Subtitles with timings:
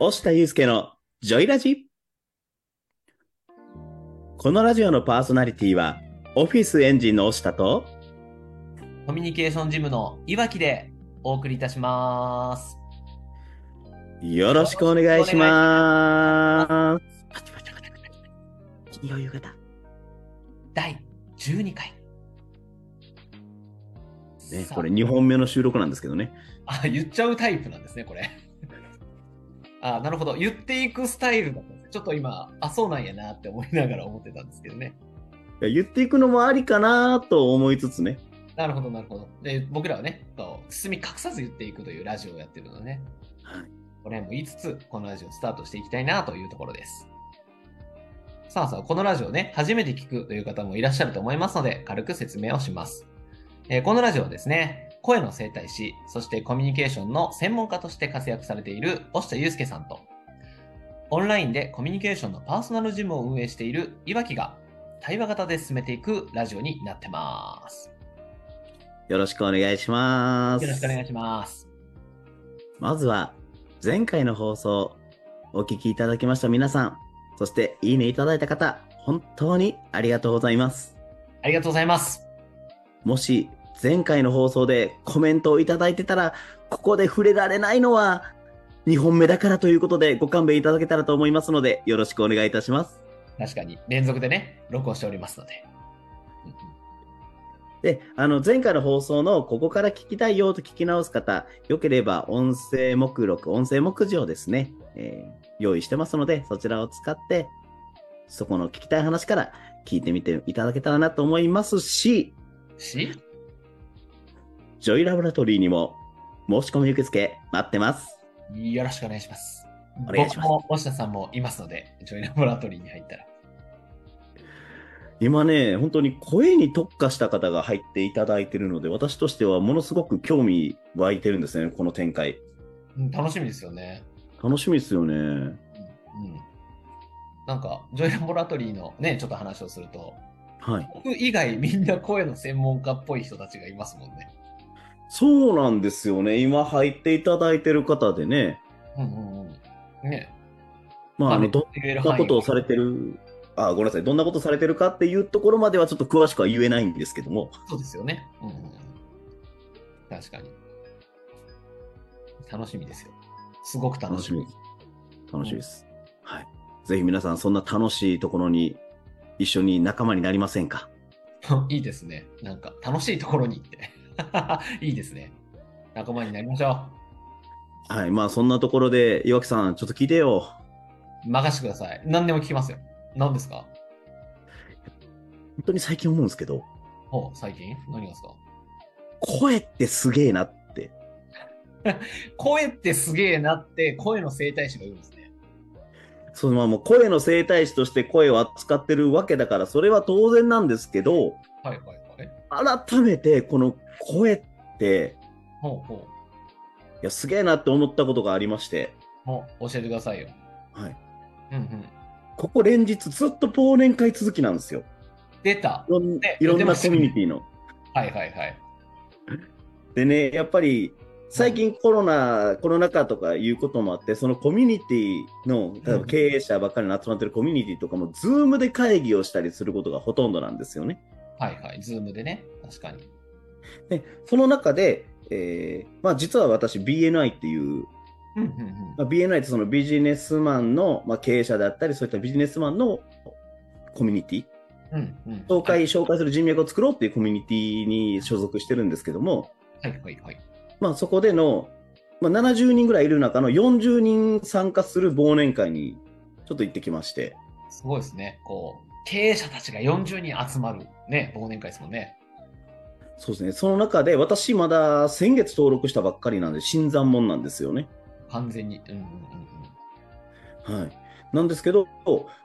[0.00, 0.92] 押田祐介の
[1.22, 1.86] ジョイラジ
[4.36, 5.98] このラジオのパーソナリティは、
[6.36, 7.84] オフィスエンジンの押田と、
[9.08, 10.92] コミュニケーションジムのいわきで
[11.24, 12.78] お送りいたします。
[14.22, 16.96] よろしくお願いしま
[18.92, 19.00] す。
[19.00, 19.52] 金曜夕方。
[20.74, 21.02] 第
[21.38, 21.92] 12回。
[24.52, 26.32] ね、これ2本目の収録なんですけどね。
[26.66, 28.47] あ、言っちゃうタイプなんですね、これ。
[29.80, 30.34] あ、なるほど。
[30.34, 31.90] 言っていくスタイルだったんです。
[31.90, 34.92] ちょっと今、あ、そうなんやなって思いながら思ってたんですけどね。
[35.60, 38.18] いや言っていくのもありかなと思いつつね。
[38.56, 39.28] なるほど、なるほど。
[39.42, 40.26] で、僕らはね、
[40.68, 43.00] 包み隠さず言っていくというラジオをやってるのでね。
[43.42, 47.06] はいこれも言いつつ、このラジオをスタートしていきたいなというところです。
[48.48, 53.06] さあさあ、このラジオね、初めて聞くという方もいらっしゃると思いますので、軽く説明をします。
[53.68, 60.00] えーこのラジオはですね、声の整体師、そしてコミュニケーションの専門家として活躍されている押田祐介さんと、
[61.10, 64.56] オンラインでコミュニケーションのパーソナルジムを運営しているいわきが、
[65.00, 67.90] 対話型で進めていくラジオになってます。
[69.08, 70.64] よろしくお願いします。
[70.64, 71.68] よろしくお願いします。
[72.78, 73.32] まずは、
[73.82, 74.96] 前回の放送、
[75.52, 76.98] お聞きいただきました皆さん、
[77.38, 80.96] そしていいねいただいた方、本当にありがとうございます。
[81.42, 82.22] ありがとうございます。
[83.04, 83.48] もし、
[83.82, 86.34] 前回の放送でコメントをいただいてたら、
[86.70, 88.32] ここで触れられないのは、
[88.86, 93.00] 2本目だからということでご勘弁いただけたらと思いますので、よろしくお願いいたします。
[93.38, 95.64] 確かに、連続でね、録音しておりますので。
[97.82, 107.48] で、あの、前回の放送のここから聞きたいよと聞き直す方、よければ音声目録、音声目次をですね、えー用意してますので、そちらを使って、
[108.26, 109.52] そこの聞きたい話から
[109.86, 112.34] 聞いてみていただけたらなと思いますし、
[112.78, 113.10] し、
[114.80, 115.96] ジョイラボラトリーにも
[116.48, 118.16] 申し込み受付待ってます。
[118.54, 119.66] よろしくお願いします。
[120.08, 123.26] お願いします僕も、押田さんもいますので、ジョイラボラトリーに入ったら。
[125.18, 132.38] 今ね、本当に声に特化した方が入っていただいているので、私としてはものすごく興味湧いてるんですね、この展開。
[132.96, 134.04] うん、楽しみですよね。
[134.40, 135.14] 楽しみですよね。
[135.14, 135.22] うん。
[135.22, 135.58] うん
[137.48, 140.12] なんか、ジョイラボラトリーのね、ちょっと話をすると、
[140.60, 140.88] はい。
[140.94, 144.28] 僕以外みんな声の専門家っぽい人たちがいますもんね。
[145.08, 146.38] そうなんですよね。
[146.38, 148.60] 今入っていただいてる方でね、
[148.96, 149.40] うんうん
[150.04, 150.10] うん。
[150.10, 150.34] ね。
[151.16, 153.18] まあ、あの、どんなことをされてる、
[153.56, 154.04] あ、ごめんなさい。
[154.04, 157.50] どんなことされてるかっていうところまではちょっと詳しくは言えないんですけども。
[157.68, 158.26] そうですよね。
[158.42, 158.62] うんうんうん。
[160.10, 160.50] 確かに。
[162.50, 163.10] 楽しみですよ。
[163.64, 164.40] すごく楽しみ。
[164.40, 165.32] 楽しみです。
[165.32, 165.86] 楽しみです。
[166.22, 166.46] はい。
[166.84, 168.76] ぜひ皆さん、そんな楽しいところに
[169.38, 170.88] 一緒に仲間になりませんか？
[171.68, 172.26] いいですね。
[172.42, 173.90] なんか、楽しいところに行って。
[174.80, 175.32] いいですね。
[175.94, 176.86] 仲間になりましょ
[177.88, 178.10] はい。
[178.10, 180.48] まあ、そんなところで、岩木さん、ちょっと聞いてよ。
[181.26, 181.30] う。
[181.30, 182.02] 任せてください。
[182.04, 182.78] 何でも聞きますよ。
[183.16, 183.64] 何ですか？
[185.56, 186.62] 本当に最近思うんですけど、
[187.08, 187.76] ほう、最近？
[187.90, 188.34] 何がですか？
[189.20, 190.90] 声ってすげえなって。
[192.36, 195.30] 声ってすげえなって、声の整体師が言うんですね。
[196.34, 201.98] そのまあもう声の整体師として声を扱ってるわけだから、それは当然なんですけど、はいはいはい。
[202.50, 205.16] 改めてこの声って、
[205.60, 206.06] ほうほ
[207.02, 208.94] いや、すげえなって思ったことがありまして、
[209.26, 209.30] う。
[209.30, 210.28] ほう、教えてくださいよ。
[210.72, 210.96] はい。
[211.52, 211.84] うんうん。
[212.36, 214.82] ここ連日ずっと忘年会続きなんですよ。
[215.42, 217.42] で、いろんね、いろんなコミュニティの。
[217.94, 218.56] はいはいはい。
[219.94, 220.92] でね、やっぱり
[221.30, 231.02] 最近コロナ、コロナ禍とかいうこともあって、そのコミュニティの、例えば経営者ばっかりの集まってるコミュニティとかも、ズームで会議をしたりすることがほとんどなんですよね。
[231.38, 231.80] はいはい。
[231.80, 232.44] ズームでね。
[232.62, 232.98] 確かに。
[233.88, 237.84] で、その中で、えーまあ実は私 BNI っていう、うん
[238.36, 243.00] うんまあ、BNI ってそのビジネスマンの、まあ、経営者であったり、そういったビジネスマンの
[243.94, 244.44] コミュニティ、
[244.92, 245.16] うん。
[245.26, 245.44] うんうん。
[245.48, 249.50] 紹介、紹介する人脈を作ろうっていうコミュニティに所属してるんですけども、
[249.82, 250.40] はいはいはい。
[250.80, 251.68] まあそこでの、
[252.20, 255.96] まあ、70人ぐらいいる中の40人参加する忘年会に
[256.46, 257.36] ちょっと行ってきまして、
[257.70, 258.40] すごいですね。
[258.44, 262.16] こう、経営者たちが40人集まるね、忘年会ですもんね。
[263.16, 267.88] そうですね、その中で私まだ先月登録したばっかりなんで新参者なんですよね。
[268.30, 268.80] 完全に。
[268.88, 270.98] うんうんうんはい。
[271.32, 271.86] なんですけど、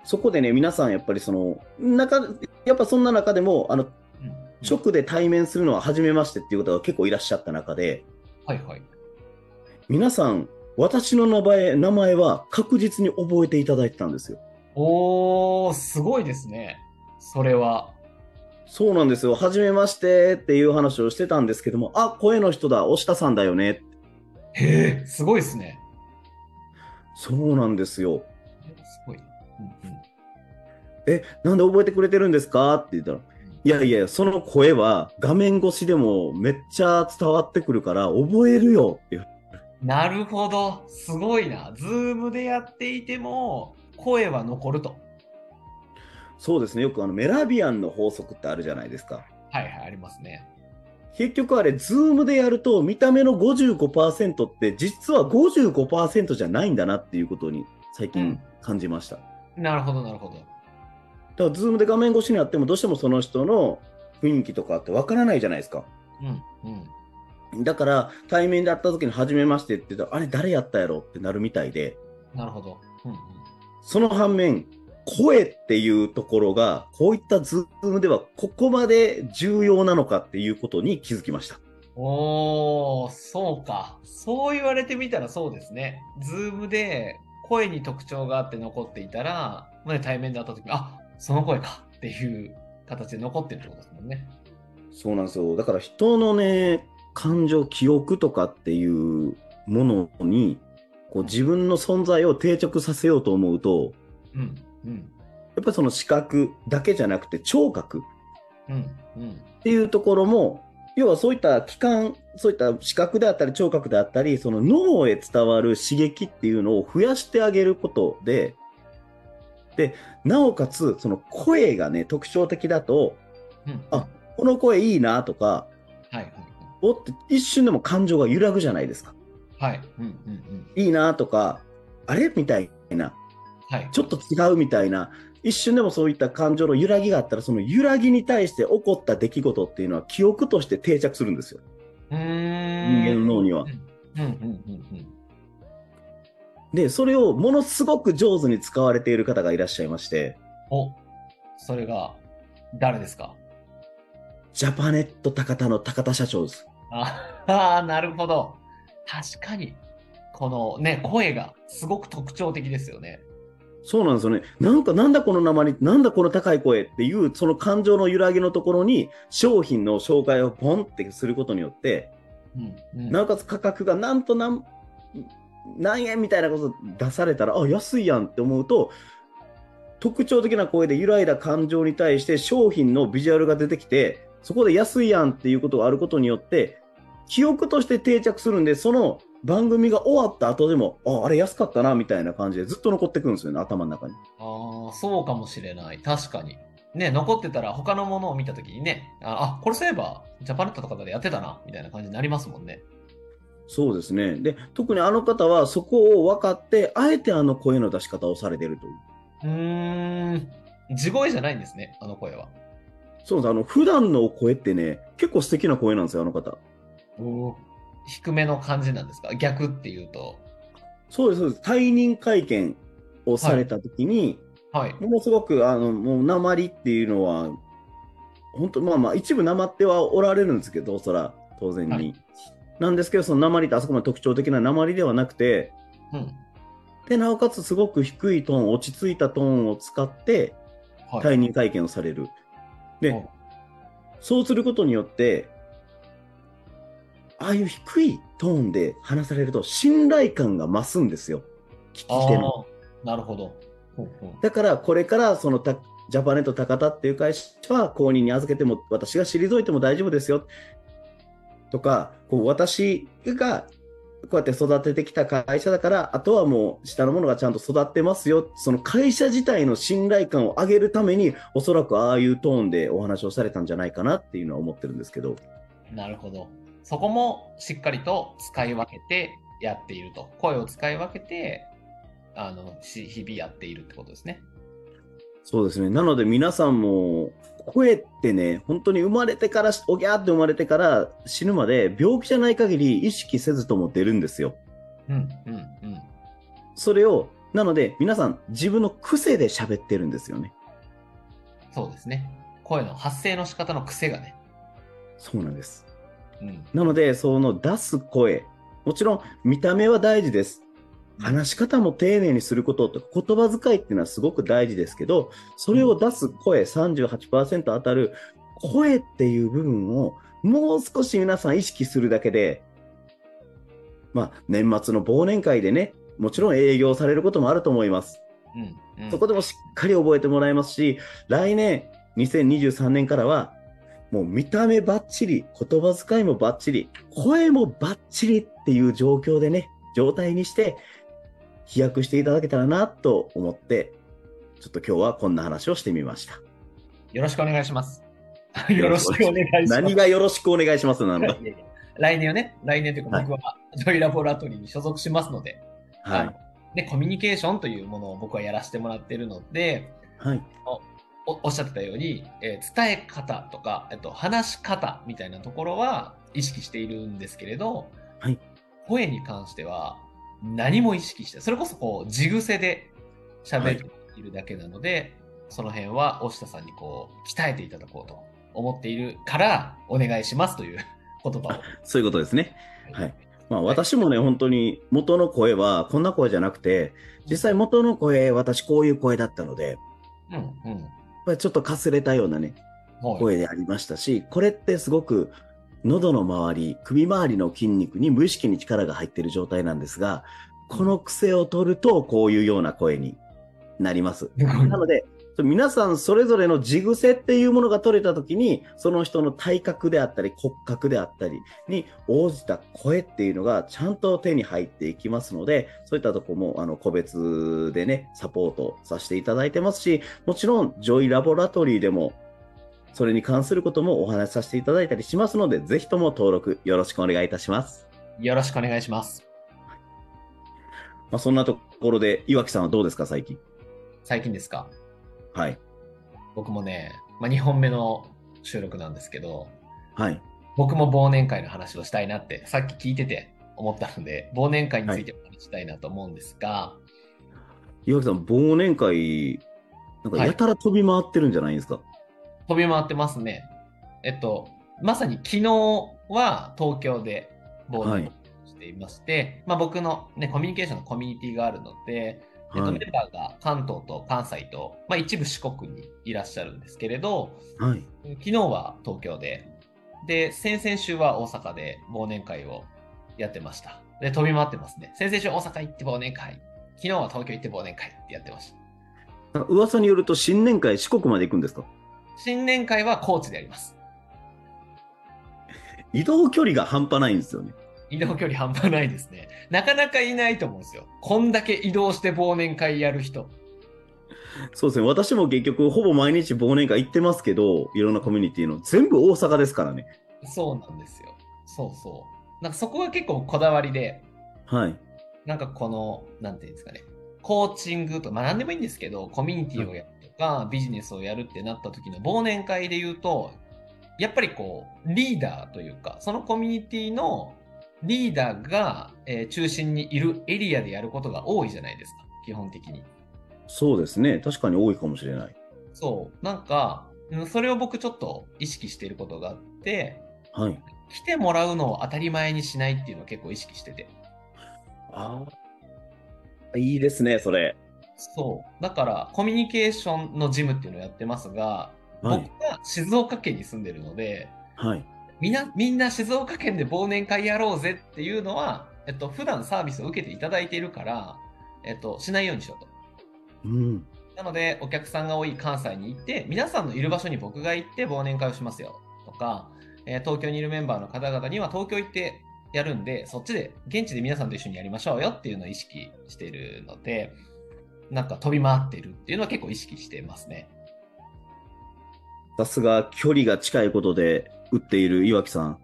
[0.03, 2.21] そこでね、皆さんやっぱりその、中、
[2.65, 4.27] やっぱそんな中でも、あの、うん。
[4.27, 8.05] うん直で対面するのは初めましてっていう方が結構いらっしゃった中で、
[8.45, 8.81] はいはい。
[9.89, 14.39] 皆さん、私の名前、名前は確実に覚えていただいてたんですよ。
[14.75, 16.79] おー、すごいですね。
[17.19, 17.92] それは。
[18.65, 19.35] そうなんですよ。
[19.35, 23.81] 初めましてっていう話をしてたんですけども、あ、声の人だ、押田さんだよね。
[24.53, 25.79] へえ、すごいですね。
[27.15, 28.23] そうなんですよ。
[28.63, 28.71] す
[29.07, 29.17] ごい。
[29.17, 29.97] うんうん
[31.05, 32.75] え、なんで覚えてくれてるんですか？
[32.75, 33.19] って言ったら、
[33.65, 39.19] いやいや、その声は画面越しでもめっちゃ伝わってくるから覚えるよって
[39.81, 40.87] なるほど。
[40.87, 41.73] すごいな。
[41.75, 44.95] ズームでやっていても、声は残ると。
[46.43, 46.81] そうですね。
[46.81, 49.23] よくあのメラビアンの法則ってあるじゃないですか。
[49.49, 50.45] はいはい、ありますね。
[51.15, 57.63] 結局あれ、ズームでやると見た目の55%って実は55%じゃないんだなっていうことに
[57.93, 59.19] 最近感じました。
[59.55, 60.33] なるほど、なるほど。
[60.33, 60.45] だか
[61.37, 63.79] ら、ズームで画面越しにあってもどうしてもその人の
[64.21, 65.85] 雰囲気とかってわからないじゃないですか。
[66.21, 66.81] うん
[67.53, 67.63] うん。
[67.63, 71.95] だから、対面で会った時に初めましてって言ったら、あれ誰やったやろってなるみたいで、
[72.35, 72.81] なるほど。
[73.05, 73.17] うんうん。
[73.81, 74.65] その反面、
[75.05, 81.59] 声っていうところが、こういったズームではここまで重要なのかっていうことに気づきました。
[81.95, 83.97] おー、そうか。
[84.03, 86.01] そう言われてみたらそうですね。
[86.21, 87.17] ズームで
[87.47, 92.55] 声に特徴があって残っていたら、ま対面で会った時に、あ、その声かっていう
[92.87, 94.27] 形で残ってるってことですもんね。
[94.91, 95.55] そうなんですよ。
[95.55, 99.35] だから人のね、感情、記憶とかっていう
[99.67, 100.57] ものに、
[101.11, 103.93] こう自分の存在を定着させようと思うと、
[104.35, 104.95] うん、うん、
[105.55, 108.01] やっぱりその視覚だけじゃなくて聴覚。
[108.69, 110.63] っていうところも、
[110.95, 118.55] 要はそういった器官、そういった視覚であったり聴覚であったり、その脳へ伝わる刺激っていうのを増やしてあげることで、
[119.75, 123.15] で、なおかつ、その声がね、特徴的だと、
[123.67, 124.07] うん、あ
[124.37, 125.67] この声いいなとか、
[126.81, 129.13] おって一瞬でも感情が揺らぐじゃないですか。
[129.57, 129.71] はい。
[129.71, 130.67] はい、うん、うん、うん。
[130.75, 131.61] いいなとか、
[132.05, 133.13] あれみたいな、はい。
[133.91, 135.11] ちょっと違うみたいな、
[135.43, 141.61] 一瞬でもそういった感情の揺らぎがあったら、その揺らぎに対して起こった出来事っていうのは記憶として定着するんですよ。
[142.09, 143.03] 人ん。
[143.03, 143.65] 間の脳には。
[146.73, 150.37] で、それをものすごく上手に使われている方がいらっしゃいまして、
[150.71, 150.91] お、
[151.57, 152.15] それが、
[152.75, 153.35] 誰ですか？
[154.53, 156.67] ジャパネット高田の高田社長です。
[156.91, 158.55] ああー、なるほど。
[159.05, 159.75] 確かに。
[160.33, 163.19] このね、声がすごく特徴的ですよね。
[163.83, 164.43] そうなんですよね。
[164.59, 172.11] なんか、なんだこの鉛、なんだこの高い声っていう、その感情の揺らぎのところに、商品の紹介をポンってすることによって、
[172.57, 173.11] うん、うん。
[173.11, 174.63] なおかつ価格がなんと何、
[175.77, 178.91] 何円みたいなこと出されたら、あ、安いやんって思うと、
[179.99, 186.81] 特徴的な声で揺らいだ感情に対して商品のビジュアルが出てきて、そこで安いやんっていうことがあることによって、
[187.27, 194.13] 記憶として定着するんで、その番組が終わった後でも、あ、あれ安かったなみたいな感じでずっと残ってくるんですよね、頭の中に。
[194.39, 195.99] ああ、そうかもしれない。
[195.99, 196.57] 確かに。
[196.95, 202.81] ね、残ってたら他のものを見たときにね、あ、あこれそういえば、ジャパネットとかでやってたな、みたいな感じになりますもんね。
[203.67, 204.35] そうですね。
[204.35, 208.93] で、特にあの方はそこを分かって、あえてあの声の出し方をされているという。
[209.43, 210.51] うーん。
[210.95, 212.47] 地声じゃないんですね、あの声は。
[213.25, 213.49] そうです。
[213.49, 216.57] あの、普段の声ってね、結構素敵な声なんですよ、あの方。
[218.05, 219.33] 低めの感じなんですか？
[219.35, 220.37] 逆っていうと。
[221.09, 221.61] そうです、そうです。
[221.61, 222.75] 退任会見
[223.25, 224.39] をされたときに、
[224.71, 224.93] はい。
[224.99, 227.51] ものすごく、あの、もう、鉛っていうのは、
[228.53, 231.93] 本当まあまあ、一部鉛ってはおられるんですけど、そら、当然に。
[231.93, 232.15] はい
[232.79, 235.71] なんですけど、その鉛ってあそこまで特徴的な鉛ではなくて、
[236.11, 236.31] うん。
[237.07, 240.55] で、なおかつすごく低いトーン、落ち着いたトーンを使って、
[241.11, 241.21] はい。
[241.21, 242.27] 退任会見をされる。
[242.99, 243.23] で、うん
[244.19, 245.49] そうすることによって、
[247.43, 251.43] ああいう低いトーンで話されると信頼感が増すんですよ。
[251.93, 252.65] 聞き手の。
[253.03, 253.53] なるほど。
[253.95, 255.77] ほうほうだからこれからそのた
[256.09, 260.47] ジャパネット高田っていう会社は公認に預けても私が退いても大丈夫ですよ。
[261.71, 263.67] とか、こう私が
[264.29, 268.49] こうやって育ててきた会社だから、あとはもう下の者がちゃんと育ってますよ。
[268.55, 275.35] その会社自体の信頼感を上げるために、おそらくああいうトーンでお話をされたんじゃないかなっていうのは思ってるんですけど。
[275.93, 276.47] なるほど。
[276.83, 280.29] そこもしっかりと使い分けてやっていると。
[280.39, 281.65] 声を使い分けて、
[282.35, 284.41] あの、し日々やっているってことですね。
[285.43, 285.89] そうですね。
[285.89, 287.31] なので皆さんも、
[287.65, 294.55] 声ってね、本当に生まれてから、おぎゃーって生まれてから死ぬまで病気じゃない限り意識せずとも出るんですよ。
[295.09, 296.01] うん、うん、うん。
[296.75, 300.53] それを、なので皆さん自分の癖で喋ってるんですよね。
[301.71, 302.29] そうですね。
[302.63, 304.35] 声の発声の仕方の癖がね。
[305.17, 305.85] そうなんです。
[306.43, 306.65] うん。
[306.73, 308.45] なので、その出す声、
[308.85, 310.61] もちろん見た目は大事です。
[311.19, 318.13] 話し方も丁寧にすることとか言葉遣いっていうのはすごく大事ですけど、それを出す声38%当たる
[318.55, 322.61] 声っていう部分をもう少し皆さん意識するだけで、
[324.13, 328.21] まあ年末の忘年会でね、もちろん営業されることもあると思います。
[328.55, 328.61] うん。
[328.61, 331.85] うんそこでもしっかり覚えてもらえますし、来年、
[332.17, 333.53] 2023年からは、
[334.13, 340.77] もう見た目ばっちり、言葉遣いもばっちり、声もばっちりっていう状況でね、状態にして、
[341.65, 343.91] 飛躍していただけたらなと思って、
[344.61, 346.35] ちょっと今日はこんな話をしてみました。
[347.11, 348.03] よろしくお願いします。
[348.69, 349.81] よろしくお願いします。
[349.81, 351.39] 何がよろしくお願いしますなのか。
[351.97, 355.59] 来年はね、来年というか僕はジョイラボラトリーに所属しますので、
[356.03, 356.25] は
[356.75, 356.75] い。
[356.75, 360.41] で、コミュニケーションというものを僕はやらせてもらっているので、はい。
[361.25, 367.89] おおっしゃってたように、えー伝え方とか、えっと、話し方みたいなところは意識しているんですけれど、
[368.19, 368.39] はい
[368.87, 369.97] 声に関しては
[370.43, 372.91] 何も意識して、それこそこう地癖で
[373.45, 375.15] 喋っているだけなので、
[375.49, 378.19] その辺は大下さんにこう鍛えていただこうと
[378.53, 380.79] 思っているからお願いしますという
[381.23, 381.61] 言葉を。
[381.83, 382.55] そういうことですね。
[382.91, 383.13] はい。
[383.49, 386.93] まあ私もね、本当に元の声はこんな声じゃなくて、
[387.29, 389.77] 実際元の声、私こういう声だったので、
[390.31, 390.85] うんうん。
[391.25, 392.53] ぱりちょっとかすれたようなね、
[393.01, 395.31] はい声でありましたし、これってすごく
[395.83, 400.23] 喉の周り、首周りの筋肉に無意識に力が入っている状態なんですが、
[400.69, 403.17] この癖を取るとこういうような声に
[403.79, 404.29] なります。
[404.37, 405.05] なので、
[405.39, 422.13] 皆さんそれぞれの地癖っていうものが取れたときに、その人の体格であったり骨格であったりに応じた声っていうのがちゃんと手に入っていきますので、そういったとこもあの個別でね、サポートさせていただいてますし、もちろんジョイラボラトリーでも
[422.93, 427.87] それに関することもお話しさせていただいたりしますので、ぜひとも登録よろしくお願いいたします。
[428.19, 429.25] よろしくお願いします。
[431.09, 433.39] まあ、そんなところで、岩木さんはどうですか、最近？
[434.03, 434.67] 最近ですか？
[435.33, 435.59] はい。
[436.35, 438.07] 僕もね、まあ、2本目の
[438.41, 439.47] 収録なんですけど、
[439.95, 440.21] はい。
[440.57, 446.73] 僕も忘年会の話をしたいなって、さっき聞いてて思ったので、忘年会についてお話ししたいなと思うんですが、
[447.85, 449.39] 岩木さん、忘年会、
[450.03, 451.79] なんかやたら飛び回ってるんじゃないですか？
[452.47, 453.45] 飛び回ってますね。
[454.03, 454.49] えっと、
[454.81, 455.43] まさに昨日
[456.09, 457.29] は東京で
[457.69, 458.11] 忘年会を
[458.45, 462.21] していまして、まあ僕のね、コミュニケーションのコミュニティがあるので、
[462.55, 467.83] えっと、はいメンバーが関東と関西と、まあ一部四国にいらっしゃるんですけれど、はい。
[468.03, 469.49] 昨日は東京で、
[470.07, 472.63] で、先々週は大阪で忘年会を
[473.17, 473.79] やってました。
[474.01, 474.93] で、飛び回ってますね。
[474.95, 476.41] 先々週大阪行って忘年会。
[476.75, 478.53] 昨日は東京行って忘年会ってやってまし
[479.33, 479.39] た。
[479.41, 481.63] 噂によると、新年会、四国まで行くんですか？
[482.17, 483.75] 新年会は高知でやります。
[485.93, 487.53] 移動距離が半端ないんですよね。
[487.93, 489.29] 移動距離半端ないですね。
[489.49, 490.87] なかなかいないと思うんですよ。
[491.01, 493.29] こんだけ移動して忘年会やる人。
[494.53, 494.87] そうですね。
[494.87, 499.85] 私も結局、ほぼ毎日忘年会行ってますけど、いろんなコミュニティの、全部大阪ですからね。
[500.25, 501.15] そうなんですよ。
[501.45, 502.05] そうそ
[502.41, 502.43] う。
[502.43, 504.01] なんかそこが結構こだわりで、
[504.45, 504.75] はい。
[505.25, 506.83] なんかこの、なんていうんですかね、
[507.21, 513.31] コーチングとか、まあ何でもいいんですけど、コミュニティをやるとか、ビジネスをやるってなった時の忘年会で言うと、
[513.99, 517.33] やっぱりこう、リーダーというか、そのコミュニティの
[517.83, 522.83] リーダーが、えー中心にいるエリアでやることが多いじゃないですか、基本的に。
[523.47, 524.19] そうですね。
[524.19, 525.35] 確かに多いかもしれない。
[525.73, 526.25] そう。
[526.25, 530.01] なんか、うんそれを僕ちょっと意識していることがあって、
[530.33, 530.59] はい。
[530.89, 533.87] 来てもらうのを当たり前にしないっていうのを結構意識してて。
[534.91, 535.23] あ
[536.53, 536.57] あ。
[536.57, 537.55] いいですね、それ。
[537.97, 538.63] そう。
[538.63, 541.71] だから、コミュニケーションのジムっていうのをやってますが、
[542.01, 544.85] はい僕は静岡県に住んでるので、はい。
[545.19, 551.17] みんな、みんな静岡県で忘年会やろうぜっていうのは、えっと、普段サービスを受けていただいているから、
[551.63, 552.69] えっと、しないようにしようと。
[553.45, 553.85] うん。
[554.15, 558.81] なので、お客さんが多い関西に行って、皆さんのいる場所に僕が行って忘年会をしますよ。
[559.05, 559.49] とか、
[559.85, 562.21] えー東京にいるメンバーの方々には東京行って
[562.53, 567.11] やるんで、そっちで、現地で皆さんと一緒にやりましょうよっていうのを意識しているので、
[567.89, 570.47] なんか飛び回ってるっていうのは結構意識してますね。
[572.37, 575.57] さすが距離が近いことで打っている岩木さん。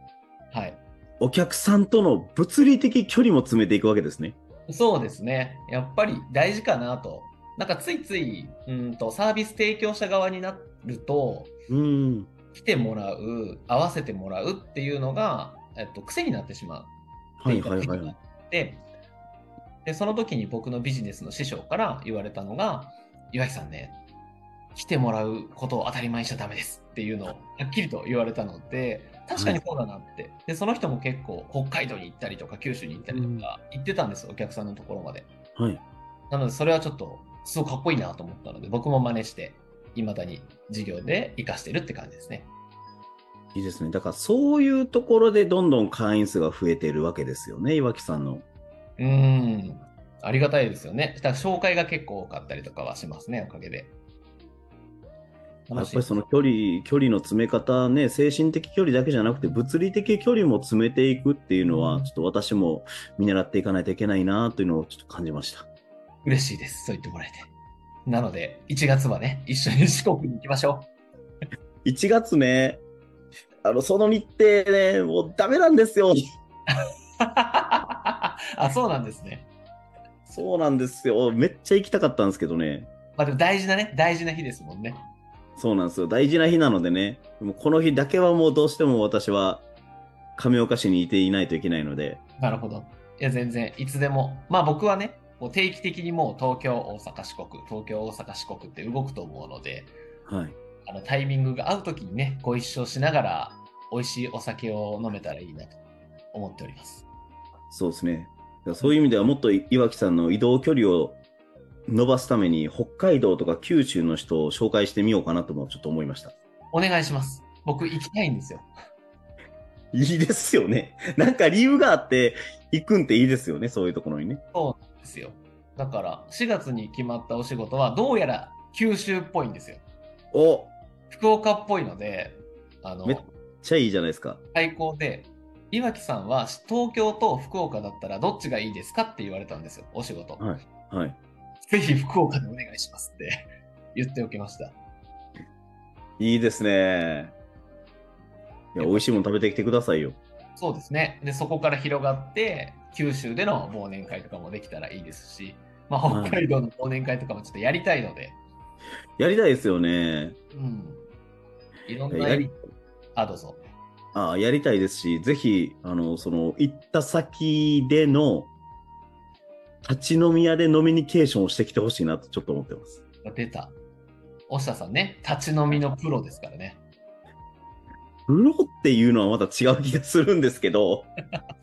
[0.53, 0.73] はい。
[1.19, 4.33] お客さんとの物理的距離も詰めていくわけですね。
[4.71, 5.57] そうですね。
[5.69, 7.23] やっぱり大事かなと。
[7.57, 12.27] なんかついつい、うんと、サービス提供者側になると、うん。
[12.53, 16.85] 来てもらう、合わせてもらうっていうのが、えっと、癖になってしまう。
[17.43, 18.15] はいはいはいはい。
[18.49, 18.77] で
[19.85, 22.91] で、その時に僕のビジネスの師匠から言われたのが、
[23.31, 23.91] 岩井さんね、
[24.75, 27.35] 来てもらうことを当たり前にしちゃダメですっていうのをは
[27.65, 30.31] っきりと言われたので、確かにそうだなって。
[30.47, 35.25] で、その人も結構北海道に行ったりとか九州に行ったりとか行ってたんですよ、お客さんのところまで。
[35.55, 35.79] はい。
[36.31, 39.53] なので、それはちょっと、すごいかっこいいなと思ったので、僕も真似して、
[39.95, 42.45] 未だに授業で活かしてるって感じですね。
[43.55, 43.89] いいですね。
[43.89, 48.33] だからそういうところでどんどん会員数が増えているわけですよね、岩木さんの。
[48.33, 49.79] うーん。
[50.21, 51.13] ありがたいですよね。
[51.15, 53.89] だから紹介が結構多かったりとかはしますね、おかげで。
[55.69, 62.83] やっぱりその距離、距離の詰め方ね、精神的距離だけじゃなくて、物理的距離も詰めていくっていうのは、ちょっと私も
[63.19, 65.65] 見習っていかないといけないなというのをちょっと感じました。
[66.25, 66.85] 嬉しいです。
[66.85, 67.33] そう言ってもらえて。
[68.09, 70.83] なので、1月はね、一緒に四国に行きましょ
[71.85, 72.79] 1 月ね、
[73.63, 76.11] あの、その日程ね、もうダメなんですよ。
[76.11, 76.13] う。
[77.19, 78.37] あ、
[78.73, 79.45] そうなんですね。
[80.25, 81.31] そうなんですよ。
[81.31, 82.87] めっちゃ行きたかったんですけどね。
[83.17, 84.95] まあでも大事なね、大事な日ですもんね。
[85.59, 86.07] そうなんですよ。
[86.07, 89.61] 大事な日なのでね、もうこの日だけはもうどうしても私は
[90.37, 92.83] 亀岡市にいていないといけないので、なるほど。
[93.19, 94.41] いや、全然、いつでも。
[94.49, 99.85] まあ僕はね、こう定期的にもう東京、大阪、四国、東京、大阪、四国って動くと思うので、
[100.25, 100.53] はい。
[100.87, 103.51] あのタイミングが合うときにね、ご一緒しながら、
[103.91, 105.75] 美味しいお酒を飲めたらいいなと
[106.33, 107.05] 思っております。
[107.71, 108.27] そうですね。
[108.73, 111.13] そういう意味ではもっと岩木さんの移動距離を
[111.91, 116.33] 伸ばすために北海道とか九州の人を紹介してみようかなともちょっと思いました。
[116.71, 117.43] お願いします。
[117.65, 118.61] 僕行きたいんですよ。
[119.93, 120.95] いいですよね。
[121.17, 122.35] なんか理由があって
[122.71, 123.69] 行くんっていいですよね。
[123.69, 124.39] そういうところにね。
[124.53, 125.31] そうなんですよ。
[125.77, 129.77] だから、4月に決まったお仕事は、どうやら九州っぽいんですよ。
[130.33, 130.67] お
[131.09, 132.37] 福岡っぽいので、
[132.83, 133.17] あのめ、っ
[133.61, 134.37] ちゃいいじゃないですか。
[134.53, 135.23] 最高で、
[135.71, 140.35] 岩木さんは東京と福岡だったらどっちがいいですかって言われたんですよ、お仕事。
[140.35, 140.57] は
[140.91, 140.95] い。
[140.95, 141.15] はい。
[141.69, 143.45] ぜひ福岡でお願いしますって
[143.95, 144.71] 言っておきました。
[146.19, 147.31] いいですね。
[148.75, 150.11] いや、美味しいもの食べてきてくださいよ。
[150.55, 151.19] そうですね。
[151.23, 155.55] で、そこから広がって、九州での忘年会とかもできたらいいですし、
[155.89, 158.31] まあ、はい北海道の忘年会とかもちょっとやりたいので、
[159.17, 160.33] やりたいですよね。
[160.55, 160.83] うん。
[161.87, 162.49] いろんなやり、
[163.15, 163.55] あ、どうぞ。
[164.13, 168.47] あやりたいですし、ぜひ、あの、その、行った先での、
[169.87, 173.03] 立ち飲み屋でノミニケーションをしてきてほしいなとちょっと思ってます。
[173.35, 173.69] 出た。
[174.49, 176.77] 押下さんね、立ち飲みのプロですからね。
[178.25, 181.05] プロっていうのはまた違う気がするんですけど、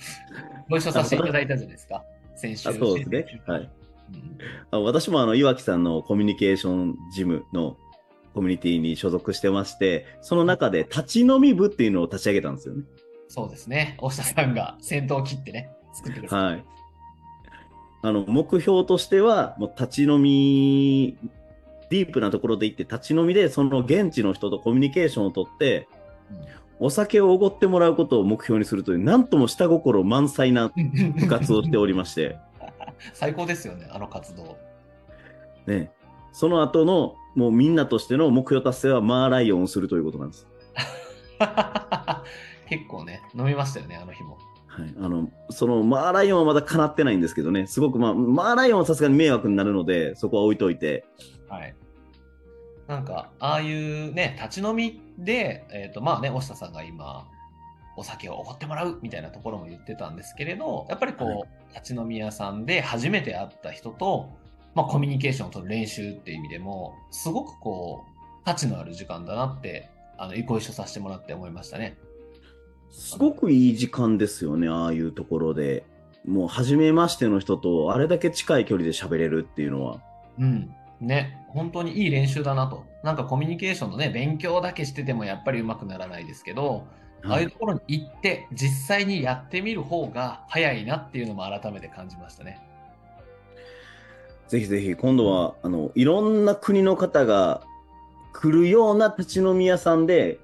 [0.71, 2.05] ご一緒させていただいたじゃないですか。
[2.35, 2.69] 先週。
[2.69, 3.43] あそうですね。
[3.47, 3.61] はい。
[3.61, 3.71] うん
[4.71, 7.77] あ私もあの、岩木さんのコミュニケーションジムの
[8.35, 12.85] コミュニティに所属してまして、その中で立ち飲み部っていうのを立ち上げたんですよね。
[13.29, 13.97] そうですね。
[13.99, 16.45] 押下さんが先頭を切ってね、作ってください。
[16.45, 16.65] はい。
[18.07, 21.19] あの、目標としては、もう立ち飲み、
[21.91, 25.89] ディープなところで行って立ち飲みで、その現地の人とコミュニケーションをとって、
[26.79, 30.71] お酒をおごってもらうことを目標にするという、なんとも下心満載な
[31.17, 32.39] 部活をしておりまして、
[33.13, 34.57] 最高ですよね、あの活動。
[35.67, 35.91] ね、
[36.33, 40.47] その後の、もうみんなとしての目標達成はマーライオンをするということなんです。
[42.71, 44.39] 結構ね、飲みましたよね、あの日も。
[44.77, 44.95] はい。
[45.01, 51.05] あの、そのマーライオンはまだ叶ってないんですけどね、すごくまあ、マーライオンはさすがに迷惑になるので、そこは置いといて、
[51.49, 51.75] はい。
[52.87, 57.27] なんか、ああいうね、立ち飲みで、えっ、と、まあね、押下さんが今、
[57.97, 64.31] お酒をおごってもらうみたいなところも言ってたんですけれど、やっぱりこう、はい立ち飲み屋さんで初めて会った人と、
[64.75, 71.99] まあ、コミュニケーションを取る練習っていう意味でも、すごくこう、価値のある時間だなって、あの、ご一緒させてもらって思いましたね。
[72.91, 75.85] すごくいい時間ですよね、ああいうところで。
[76.25, 80.01] もう、初めましての人と、あれだけ近い距離で喋れるっていうのは。
[80.39, 80.75] うん。
[81.01, 82.85] ね、本当にいい練習だなと。
[83.03, 86.87] なんかコミュニケーションのね、勉強だけしててもやっぱり上手くならないですけど、
[87.25, 92.61] ああいうところに行って、実際にやってみる方が早いなっていうのも改めて感じましたね。
[94.49, 97.63] ぜひぜひ、今度は、あの、いろんな国の方が
[98.33, 100.39] 来るような立ち飲み屋さんで、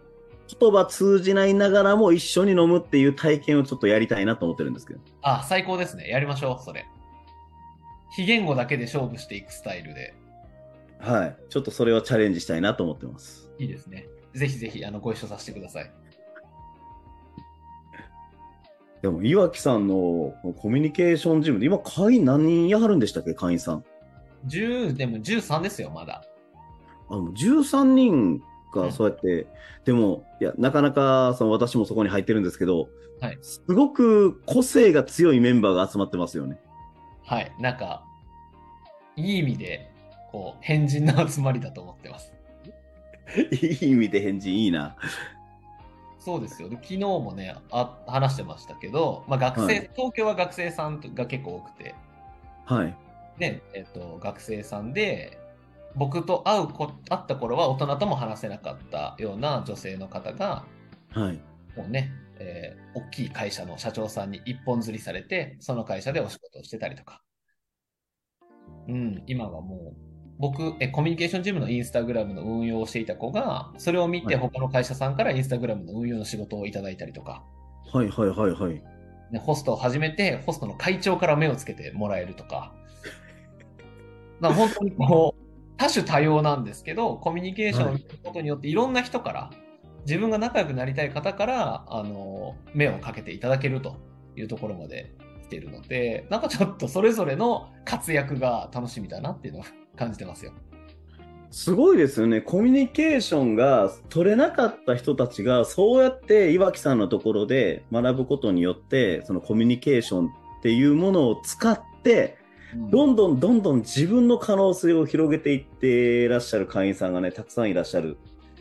[0.59, 5.01] 言葉通じないながらも一緒に飲むっていう体験をちょっとやりたいなと思ってるんですけど。
[5.23, 6.09] あ、最高ですね。
[6.09, 6.87] やりましょう、それ。
[8.15, 10.15] 非言語だけで勝負していくスタイルで。
[10.99, 11.37] はい。
[11.49, 13.51] ちょっとそれをチャレンジしたいなと思ってます。
[13.59, 14.07] いいですね。
[14.35, 15.91] ぜひぜひ、あの、ご一緒させてください。
[19.03, 23.85] でも、岩木さんのコミュニケーションジムで、今会員何人やはるんでしたっけ会員さん。
[24.47, 26.23] 10、でも13ですよ、まだ。
[27.09, 29.47] あの13人がそうやって、
[29.85, 32.89] でも、いや、なかなかその私もそこに入ってるんですけど、
[33.21, 36.59] はいすごく個性が強いメンバーが集まってますよね。
[37.25, 37.53] はい。
[37.61, 38.05] なんか、
[39.15, 39.93] いい意味で、
[40.33, 42.33] こう、変人の集まりだと思ってます。
[43.53, 44.97] いい意味で返事いいな。
[46.19, 46.69] そうですよ。
[46.69, 51.95] で昨日もねあ、話してましたけど、まあ、学生、はい東京は学生さんが結構多くて、
[52.65, 52.97] はい。
[53.39, 55.39] で、えっと、学生さんで、
[55.97, 60.65] 僕と会うこ会った頃は大人とも話せなかったような女性の方が、
[61.11, 61.41] はい。
[61.77, 67.23] もうね、えー大きい会社の社長さんに一本釣りされて、その会社でお仕事をしてたりとか、
[68.89, 69.97] うん、今はもう、
[70.39, 77.45] 僕え、コミュニケーションジムのインスタグラムの運用をしていた子が、それを見てはい他の会社さんからインスタグラムの運用の仕事をいただいたりとか、
[77.93, 78.83] はいはいはいはい。
[79.31, 82.75] ね、ホストを始めて、ホストの会長から目をつけてもらえるとか、
[84.41, 85.42] だから本当にこう、
[85.77, 89.51] 多種多様なんですけど、コミュニケーションを見ることによって、いろんな人から、
[90.07, 93.97] 自分が仲良くなりたい方から、あの、目をかけていただけると
[94.37, 99.65] いうところまで来ているので、なんかちょっとそれぞれの活躍が楽しみだなっていうのを
[99.97, 100.53] 感じてますよ。
[101.51, 102.41] すごいですよね。
[102.41, 110.31] コミュニケーションが取れなかった人たちが、そうやって岩木さんのところで学ぶことによって、そのコミュニケーションっ
[110.63, 112.39] ていうものを使って、
[112.75, 118.17] どんどんどんどん自分の可能性を広げていっていらっしゃる会員さんがね、たくさんいらっしゃる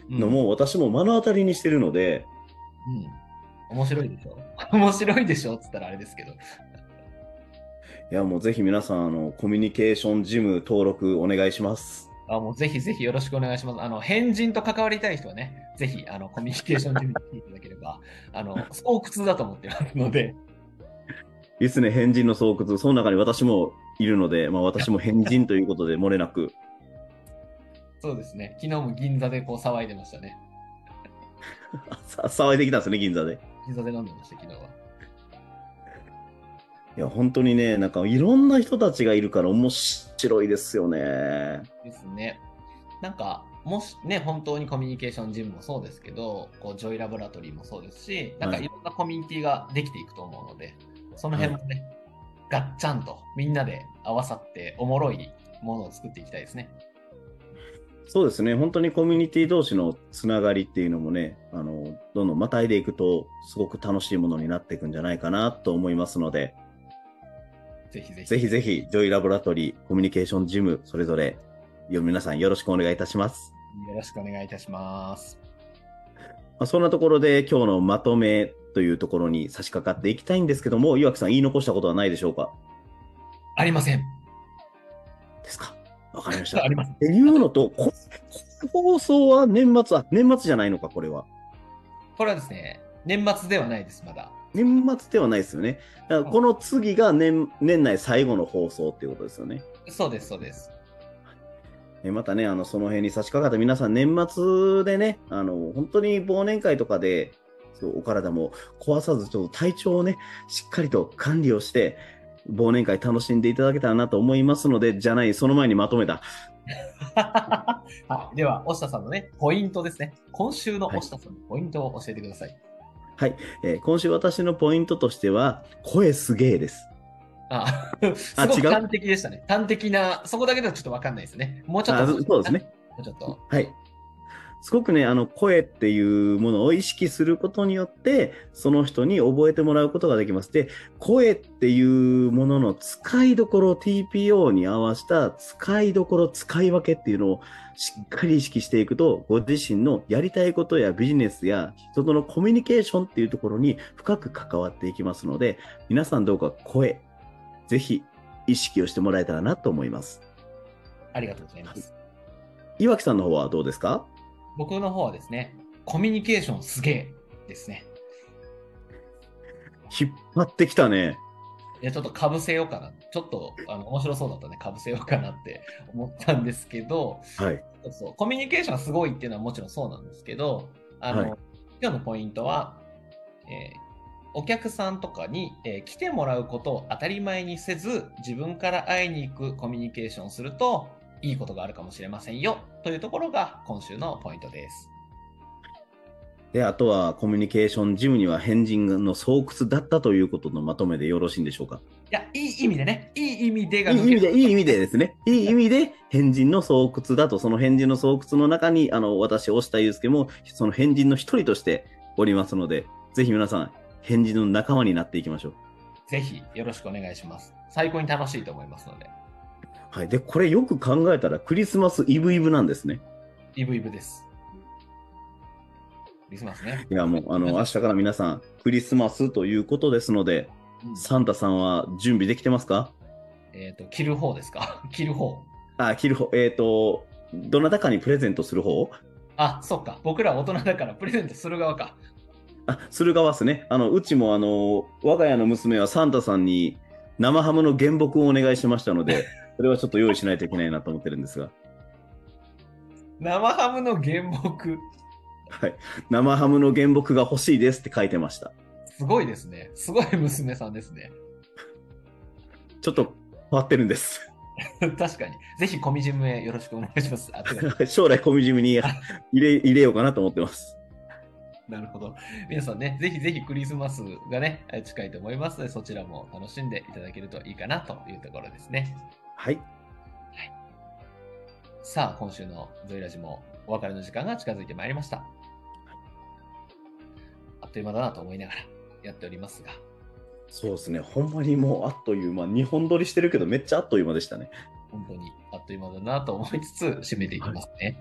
[0.10, 2.26] のも、私も目の当たりにしてるので、
[3.72, 4.38] うん、面白いでしょ？
[4.76, 5.56] 面白いでしょ？
[5.56, 6.32] っつったらあれですけど。
[6.32, 6.36] い
[8.12, 12.10] や、もうぜひ皆さん、あの、コミュニケーションジム登録お願いします。
[12.28, 13.82] あもうぜひぜひよろしくお願いします。
[13.82, 18.00] あの、変人と関わりたい人はね、ぜひ、あの、コミュニケーションジムに来ていただければ、
[18.34, 20.36] あの、巣窟だと思ってますので、
[21.62, 22.78] いいですね、変人の巣窟。
[22.80, 26.52] その中に私もいるので、まあ私も変人ということで漏れなく。
[28.00, 28.58] そうですね。
[28.60, 30.36] 昨日も銀座でこう騒いでましたね。
[32.08, 33.38] さ騒いできたんですね、銀座で。
[33.68, 34.70] 銀座で飲んでました、昨日は。
[36.98, 41.62] いや、本当にね、なんかいろんな人たちがいるから面白いですよね。
[41.84, 42.40] ですね。
[43.04, 50.74] なんか、もしね、本当にコミュニケーションジムもそうですけど、こう、ジョイラボラトリーもそうですし、なんかはいいろんなコミュニティができていくと思うので、
[51.16, 51.84] その辺もね、
[52.50, 55.30] ガッチャンとみんなで合わさっておもろい
[55.62, 56.70] ものを作っていきたいですね。
[58.08, 66.54] そうですね、本当にコミュニティ同士のつながりっていうのもね、あの、どんどんまたいでいくと、すごく楽しいものになっていくんじゃないかなと思いますので、
[67.92, 68.28] ぜひぜひ。
[68.28, 71.38] ぜひぜひ、ジョイラボラトリー、コミュニケーションジム、それぞれ、
[71.90, 73.54] よ皆さんよろしくお願いいたします。
[73.88, 75.40] よろしくお願いいたします。
[76.60, 82.50] まあ、そんなところで今日のまとめというところに差し掛かっていきたいんですけども、岩木さん言い残したことはないでしょうか？
[83.58, 84.00] ありません。
[85.44, 85.76] ですか？
[86.14, 86.62] わかりました。
[86.64, 86.92] あります。
[86.92, 87.94] っていうのと、こ
[88.72, 91.26] この放送は年末、あ、年末じゃないのか、これは。
[92.18, 94.32] これはですね、年末ではないです、まだ。
[94.54, 95.80] 年末ではないですよね。
[96.10, 99.64] だからこの次が年年内最後の放送っていうことですよね。
[99.88, 100.70] そうです、そうです。
[102.04, 107.32] えまたね、あの、その辺に差し掛かった皆さん、年末でね、あの、本当に忘年会とかで、
[107.80, 111.98] そうお体も壊さず、ちょっと体調をね、しっかりと管理をして、
[112.52, 116.22] 忘年会楽しんでいただけたらなと思いますので、じゃない、その前にまとめた。
[117.16, 117.84] は
[118.34, 120.14] い、では、押下さんのね、ポイントですね。
[120.32, 122.56] 今週のはい押下さんのポイントを教えてください。
[123.18, 126.88] はい、えー今週私のポイントとしては、声すげえです。
[127.50, 129.44] あ、 すごく端的でしたね。
[129.48, 131.64] 端的な、そこだけではちょっとわかんないですね。
[131.68, 132.24] もうちょっあと。
[132.24, 132.60] そうですね。。
[132.92, 133.40] もうちょっと。
[133.50, 133.70] はい。
[134.64, 140.54] すごくね、あの、声っていうものを意識することによって、その人に覚えてもらうことができます。
[140.54, 140.70] で、
[141.00, 147.42] 声っていうものの使いどころ、TPO に合わせた使いどころ、使い分けっていうのを
[147.76, 155.58] しっかり意識していくと、ご自身のやりたいことやビジネスや人とのコミュニケーションっていうところに深く関わっていきますので、
[155.90, 157.02] 皆さんどうか声、
[157.68, 158.04] ぜひ
[158.46, 160.22] 意識をしてもらえたらなと思います。
[161.14, 161.96] ありがとうございます。
[162.78, 164.06] 岩木さんの方はどうですか？
[164.62, 167.14] 僕の方はですね、コミュニケーションすげえ
[167.48, 167.84] ですね。
[170.00, 171.18] 引っ張ってきたね。
[171.82, 172.92] いや、ちょっとかぶせようかな。
[173.12, 177.64] ちょっと、あの、面白そうだったんで、かぶせようかなって 思ったんですけど、はい。
[177.82, 180.70] そうそうコミュニケーションがすごいっていうのはもちろんそうなんですけど、
[181.00, 181.34] あの、はい
[181.82, 182.78] 今日のポイントは、
[183.48, 183.92] えー
[184.34, 194.90] お客さんとかに、えー来てもらうことを当たり前にせず、自分から会いに行くコミュニケーションをすると、いいことがあるかもしれませんよ、というところが今週のポイントです。
[196.54, 201.80] で、あとはコミュニケーションジムには変人の巣窟だったということのまとめでよろしいんでしょうか？
[202.12, 205.16] いや、いい意味でね、いい意味でいがい意味で、いい意味でですね。
[205.26, 211.86] いい意味で変人の巣窟だと、その変人の巣窟の中に、あの、私、押田祐介も、その変人の一人として
[212.18, 215.54] おりますので、ぜひ皆さん、変人の仲間になっていきましょう。
[216.10, 217.54] ぜひよろしくお願いします。
[217.70, 219.10] 最高に楽しいと思いますので、
[219.92, 220.08] はい。
[220.10, 223.00] で、これよく考えたら、クリスマスイブイブなんですね。
[223.56, 224.24] イブイブです。
[226.28, 226.88] クリスマスね。
[226.90, 230.50] いや、もう、あの、明日から皆さん、クリスマスということですので、
[230.86, 232.92] うんサンタさんは準備できてますか？
[233.54, 234.82] えっ、と、着る方ですか？
[234.92, 235.38] 着る方。
[235.78, 238.90] あ、着る方、えっ、と、どなたかにプレゼントする方？
[239.38, 240.00] あ、そっか。
[240.04, 241.96] 僕ら大人だからプレゼントする側か。
[242.66, 243.68] あ、する側ですね。
[243.70, 246.78] あの、うちもあの、我が家の娘はサンタさんに
[247.20, 249.26] 生ハムの原木をお願いしましたので、
[249.58, 251.50] それはちょっと用意しないといけないなと思ってるんですが。
[253.20, 254.78] 生ハムの原木。
[255.50, 255.76] はい。
[256.10, 258.52] 生ハムの原木が欲しいですって書いてました。
[258.98, 259.72] すごいですね。
[259.76, 261.12] すごい娘さんですね。
[262.82, 263.14] ちょっと
[263.50, 264.32] 変わってるんです。
[264.98, 265.36] 確かに。
[265.60, 267.32] ぜひ、コミジムへよろしくお願いします。
[267.88, 268.82] 将来コミジムに入
[269.34, 270.78] れ 入れようかなと思ってます。
[271.68, 272.16] なるほど。
[272.50, 278.96] 皆さんね、ぜひぜひクリスマスがね、え近いと思いますので、そちらも楽しんでいただけるといいかなというところですね。
[279.42, 279.60] はい。
[281.82, 285.24] さあ、今週のゾイラジもお別れの時間が近づいてまいりました。
[287.60, 288.60] あっという間だなと思いながら
[289.02, 289.72] やっておりますが、
[290.48, 291.00] そうですね。
[291.00, 294.52] ほんまにもうあっという間、2本撮りしてるけど、めっちゃあっという間でしたね。
[294.92, 297.98] 本当にあっという間だなと思いつつ、締めていきますね。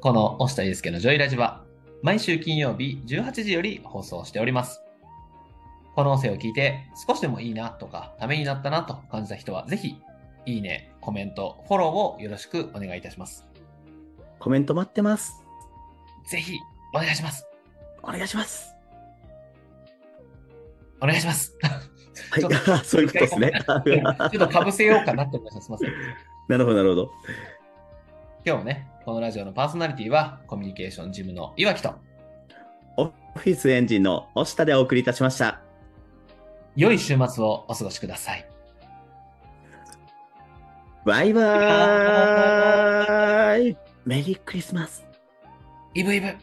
[0.00, 1.64] この押下祐介のジョイラジは、
[2.00, 4.83] 毎週金曜日18時より放送しております。
[5.94, 10.00] この音声を聞いて、少しでもいいなとか、ためになったなと感じた人は、ぜひ、
[10.46, 13.46] いいね、コメント、フォローをよろしくお願いいたします。
[14.40, 15.44] コメント待ってます。
[16.26, 16.58] ぜひ、
[16.92, 17.46] お願いします。
[18.02, 18.74] お願いします。
[21.00, 21.56] お願いします。
[22.30, 22.76] はいちょっと。
[22.84, 23.52] そういうことですね。
[23.52, 25.60] ちょっとかぶせようかなって思いました。
[25.62, 25.92] すみません。
[26.48, 27.10] なるほど、なるほど。
[28.44, 31.94] 今日もね、このラジオのパーソナリティは、コミュニケーションジムの岩木と、
[32.96, 35.63] オフィスエンジンの押下でお送りいたしました。
[36.76, 38.46] 良い週末をお過ごしください。
[41.04, 45.04] バイバーイメリークリスマス
[45.92, 46.34] イブイブ